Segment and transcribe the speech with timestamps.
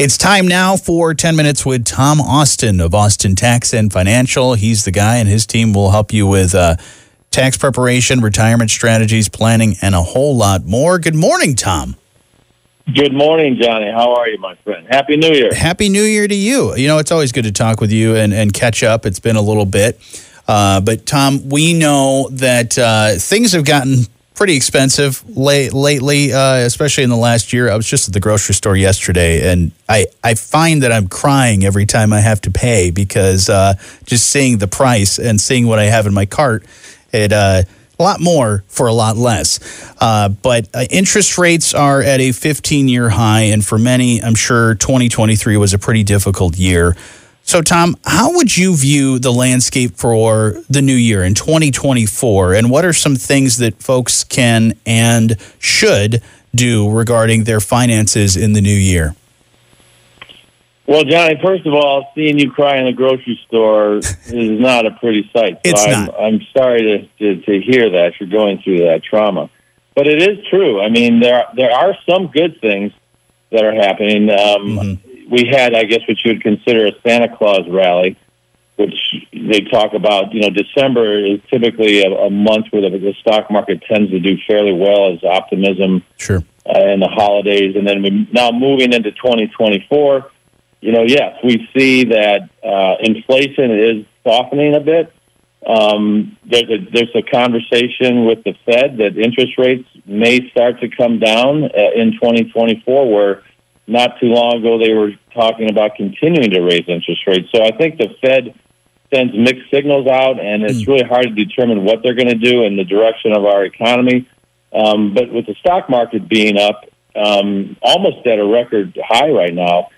[0.00, 4.54] It's time now for 10 minutes with Tom Austin of Austin Tax and Financial.
[4.54, 6.76] He's the guy, and his team will help you with uh,
[7.30, 10.98] tax preparation, retirement strategies, planning, and a whole lot more.
[10.98, 11.96] Good morning, Tom.
[12.94, 13.90] Good morning, Jonny.
[13.90, 14.86] How are you, my friend?
[14.88, 15.52] Happy New Year.
[15.52, 16.74] Happy New Year to you.
[16.76, 19.04] You know, it's always good to talk with you and, and catch up.
[19.04, 20.00] It's been a little bit.
[20.48, 24.06] Uh, but, Tom, we know that uh, things have gotten
[24.40, 27.68] pretty expensive late, lately, uh, especially in the last year.
[27.70, 31.62] I was just at the grocery store yesterday, and I, I find that I'm crying
[31.62, 33.74] every time I have to pay because uh,
[34.06, 36.64] just seeing the price and seeing what I have in my cart,
[37.12, 37.64] it uh,
[37.98, 39.60] a lot more for a lot less.
[40.00, 44.34] Uh, but uh, interest rates are at a 15 year high, and for many, I'm
[44.34, 46.96] sure 2023 was a pretty difficult year.
[47.50, 52.54] So, Tom, how would you view the landscape for the new year in 2024?
[52.54, 56.22] And what are some things that folks can and should
[56.54, 59.16] do regarding their finances in the new year?
[60.86, 64.92] Well, Jonny, first of all, seeing you cry in the grocery store is not a
[64.92, 65.54] pretty sight.
[65.54, 66.20] So it's I'm, not.
[66.20, 66.82] I'm sorry
[67.18, 69.50] to, to, to hear that you're going through that trauma.
[69.96, 70.80] But it is true.
[70.80, 72.92] I mean, there there are some good things
[73.50, 74.30] that are happening.
[74.30, 75.09] Um, mm-hmm.
[75.30, 78.18] We had, I guess, what you would consider a Santa Claus rally,
[78.76, 78.94] which
[79.32, 80.34] they talk about.
[80.34, 84.20] You know, December is typically a, a month where the, the stock market tends to
[84.20, 86.42] do fairly well as optimism sure.
[86.66, 87.76] uh, and the holidays.
[87.76, 90.30] And then we now moving into 2024
[90.80, 95.12] you know, yes, we see that uh, inflation is softening a bit.
[95.66, 100.88] Um, there's a there's a conversation with the Fed that interest rates may start to
[100.88, 103.42] come down uh, in 2024, where
[103.90, 107.48] not too long ago they were talking about continuing to raise interest rates.
[107.54, 108.54] So I think the Fed
[109.12, 110.86] sends mixed signals out, and it's mm.
[110.86, 114.28] really hard to determine what they're going to do in the direction of our economy.
[114.72, 116.84] Um, but with the stock market being up
[117.16, 119.88] um, almost at a record high right now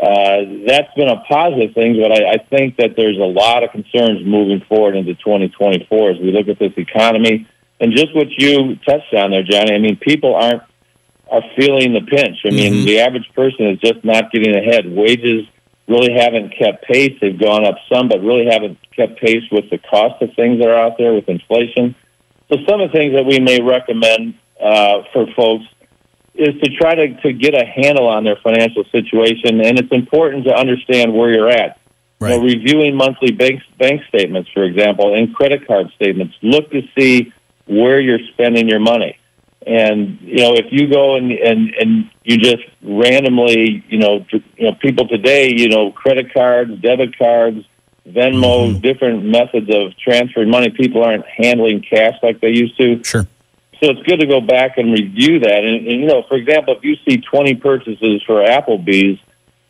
[0.00, 3.70] uh, that's been a positive thing, but I, I think that there's a lot of
[3.70, 7.46] concerns moving forward into 2024 as we look at this economy.
[7.80, 10.62] And just what you touched on there, Jonny, I mean, people aren't
[11.30, 12.38] are feeling the pinch.
[12.44, 12.86] I mean, mm-hmm.
[12.86, 14.90] the average person is just not getting ahead.
[14.90, 15.46] Wages
[15.86, 17.16] really haven't kept pace.
[17.20, 20.68] They've gone up some, but really haven't kept pace with the cost of things that
[20.68, 21.94] are out there with inflation.
[22.48, 25.64] So some of the things that we may recommend uh, for folks
[26.34, 30.44] is to try to, to get a handle on their financial situation, and it's important
[30.44, 31.78] to understand where you're at.
[32.18, 32.32] Right.
[32.32, 36.82] You know, reviewing monthly bank bank statements, for example, and credit card statements, look to
[36.96, 37.32] see
[37.66, 39.16] where you're spending your money.
[39.66, 44.70] And you know, if you go and and and you just randomly, you know, you
[44.70, 47.64] know, people today, you know, credit cards, debit cards,
[48.08, 48.80] Venmo, mm-hmm.
[48.80, 50.70] different methods of transferring money.
[50.70, 53.02] People aren't handling cash like they used to.
[53.04, 53.26] Sure.
[53.82, 55.64] So it's good to go back and review that.
[55.64, 59.18] And, and, you know, for example, if you see 20 purchases for Applebee's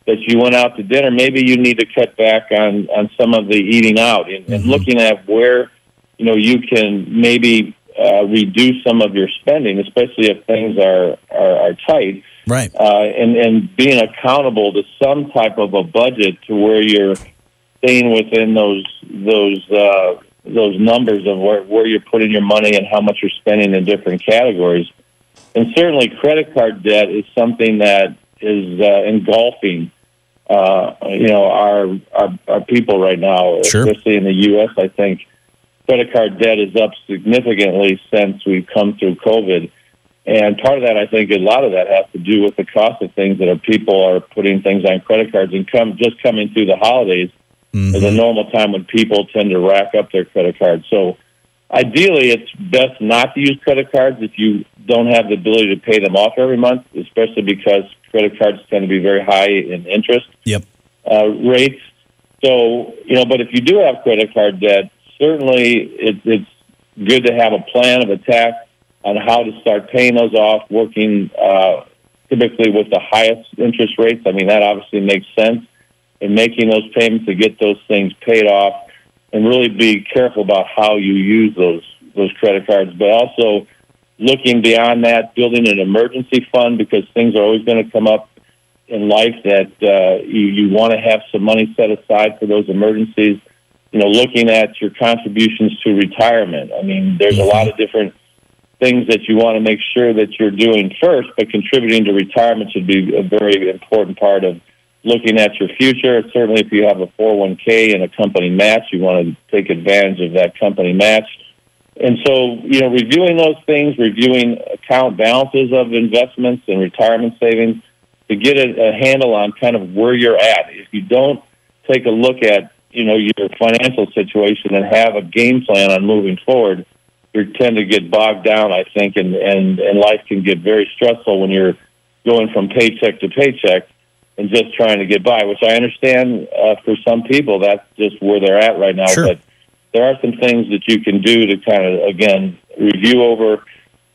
[0.05, 3.33] that you went out to dinner, maybe you need to cut back on, on some
[3.33, 4.53] of the eating out and, mm-hmm.
[4.53, 5.71] and looking at where,
[6.17, 11.17] you know, you can maybe uh, reduce some of your spending, especially if things are,
[11.29, 12.23] are, are tight.
[12.47, 12.73] Right.
[12.73, 17.15] Uh, and, and being accountable to some type of a budget to where you're
[17.83, 22.87] staying within those, those, uh, those numbers of where, where you're putting your money and
[22.87, 24.87] how much you're spending in different categories.
[25.53, 29.91] And certainly, credit card debt is something that is uh, engulfing,
[30.49, 33.85] uh, you know, our, our, our people right now, sure.
[33.85, 34.69] especially in the U.S.
[34.77, 35.27] I think
[35.91, 39.69] credit card debt is up significantly since we've come through COVID.
[40.25, 42.63] And part of that, I think, a lot of that has to do with the
[42.63, 46.23] cost of things that are people are putting things on credit cards and come just
[46.23, 47.29] coming through the holidays
[47.73, 47.93] mm-hmm.
[47.93, 50.85] is a normal time when people tend to rack up their credit cards.
[50.89, 51.17] So
[51.69, 55.81] ideally, it's best not to use credit cards if you don't have the ability to
[55.81, 59.85] pay them off every month, especially because credit cards tend to be very high in
[59.87, 60.63] interest yep.
[61.05, 61.81] uh, rates.
[62.45, 64.90] So, you know, but if you do have credit card debt,
[65.21, 66.49] certainly it, it's
[66.97, 68.53] good to have a plan of attack
[69.03, 71.85] on how to start paying those off, working uh,
[72.29, 74.23] typically with the highest interest rates.
[74.25, 75.65] I mean, that obviously makes sense
[76.19, 78.89] and making those payments to get those things paid off,
[79.33, 81.83] and really be careful about how you use those
[82.15, 82.91] those credit cards.
[82.93, 83.67] But also
[84.19, 88.29] looking beyond that, building an emergency fund because things are always going to come up
[88.87, 92.67] in life that uh, you, you want to have some money set aside for those
[92.69, 93.39] emergencies.
[93.91, 96.71] You know, looking at your contributions to retirement.
[96.77, 98.13] I mean, there's a lot of different
[98.79, 102.71] things that you want to make sure that you're doing first, but contributing to retirement
[102.71, 104.59] should be a very important part of
[105.03, 106.23] looking at your future.
[106.33, 110.19] Certainly, if you have a 401k and a company match, you want to take advantage
[110.21, 111.27] of that company match.
[111.99, 117.83] And so, you know, reviewing those things, reviewing account balances of investments and retirement savings
[118.29, 120.67] to get a, a handle on kind of where you're at.
[120.69, 121.43] If you don't
[121.91, 126.05] take a look at you know your financial situation and have a game plan on
[126.05, 126.85] moving forward,
[127.33, 128.71] you tend to get bogged down.
[128.71, 131.77] I think, and and and life can get very stressful when you're
[132.25, 133.87] going from paycheck to paycheck
[134.37, 135.43] and just trying to get by.
[135.43, 139.07] Which I understand uh, for some people that's just where they're at right now.
[139.07, 139.27] Sure.
[139.27, 139.39] But
[139.93, 143.63] there are some things that you can do to kind of again review over,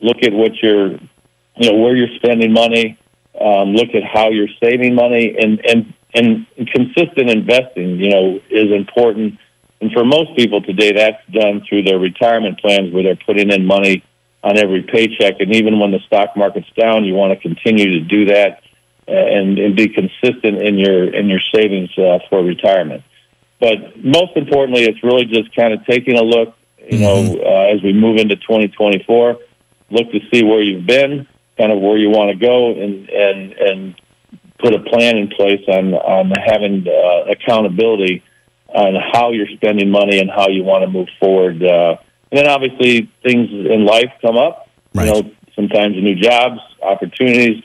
[0.01, 2.99] look at what you're, you know, where you're spending money,
[3.41, 8.73] um, look at how you're saving money, and and and consistent investing, you know, is
[8.73, 9.39] important.
[9.81, 13.67] And for most people today, that's done through their retirement plans where they're putting in
[13.67, 14.03] money
[14.43, 15.41] on every paycheck.
[15.41, 18.63] And even when the stock market's down, you want to continue to do that
[19.07, 23.03] and, and be consistent in your in your savings uh, for retirement.
[23.61, 26.55] But most importantly, it's really just kind of taking a look,
[26.91, 29.39] you know, uh, as we move into 2024,
[29.91, 31.27] look to see where you've been,
[31.57, 33.95] kind of where you want to go, and and and
[34.59, 38.23] put a plan in place on on having uh, accountability
[38.69, 41.63] on how you're spending money and how you want to move forward.
[41.63, 41.97] Uh,
[42.31, 44.69] and then obviously things in life come up.
[44.95, 45.07] Right.
[45.07, 47.63] You know, sometimes new jobs, opportunities,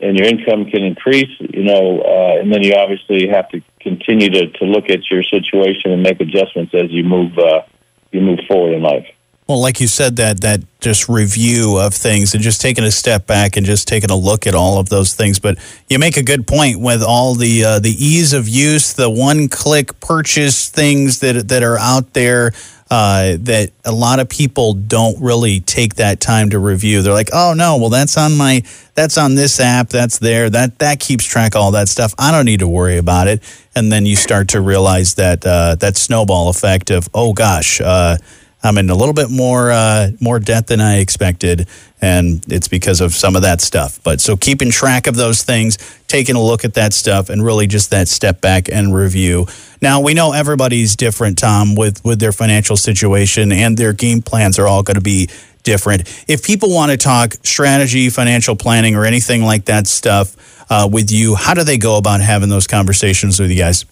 [0.00, 1.30] and your income can increase.
[1.40, 5.22] You know, uh, and then you obviously have to continue to, to look at your
[5.22, 7.62] situation and make adjustments as you move uh,
[8.10, 9.06] you move forward in life.
[9.52, 13.26] Well, like you said, that that just review of things and just taking a step
[13.26, 15.38] back and just taking a look at all of those things.
[15.38, 15.58] But
[15.90, 19.48] you make a good point with all the uh, the ease of use, the one
[19.48, 22.52] click purchase things that that are out there.
[22.90, 27.02] Uh, that a lot of people don't really take that time to review.
[27.02, 28.62] They're like, "Oh no, well that's on my
[28.94, 32.14] that's on this app, that's there, that that keeps track of all that stuff.
[32.18, 33.42] I don't need to worry about it."
[33.74, 38.16] And then you start to realize that uh, that snowball effect of, "Oh gosh." Uh,
[38.62, 41.68] I'm in a little bit more uh, more debt than I expected,
[42.00, 44.00] and it's because of some of that stuff.
[44.04, 47.66] But so keeping track of those things, taking a look at that stuff, and really
[47.66, 49.46] just that step back and review.
[49.80, 54.58] Now we know everybody's different, Tom, with with their financial situation and their game plans
[54.58, 55.28] are all going to be
[55.62, 56.02] different.
[56.28, 60.36] If people want to talk strategy, financial planning, or anything like that stuff
[60.70, 63.84] uh, with you, how do they go about having those conversations with you guys?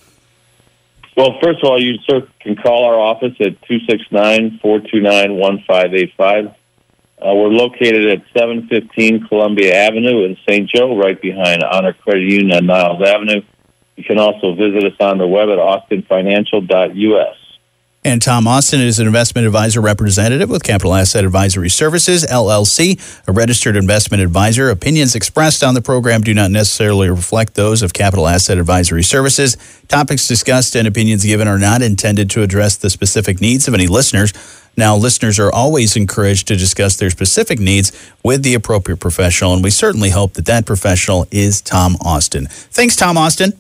[1.17, 1.99] Well, first of all, you
[2.41, 6.55] can call our office at 269-429-1585.
[7.23, 10.67] Uh, we're located at 715 Columbia Avenue in St.
[10.71, 13.43] Joe, right behind Honor Credit Union on Niles Avenue.
[13.97, 17.37] You can also visit us on the web at austinfinancial.us.
[18.03, 22.99] And Tom Austin is an investment advisor representative with Capital Asset Advisory Services, LLC,
[23.29, 24.71] a registered investment advisor.
[24.71, 29.59] Opinions expressed on the program do not necessarily reflect those of Capital Asset Advisory Services.
[29.89, 33.87] Topics discussed and opinions given are not intended to address the specific needs of any
[33.87, 34.33] listeners.
[34.79, 37.93] Now, listeners are always encouraged to discuss their specific needs
[38.25, 42.47] with the appropriate professional, and we certainly hope that that professional is Tom Austin.
[42.47, 43.53] Thanks, Tom Austin.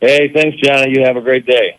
[0.00, 0.92] Hey, thanks, Jonny.
[0.92, 1.76] You have a great day.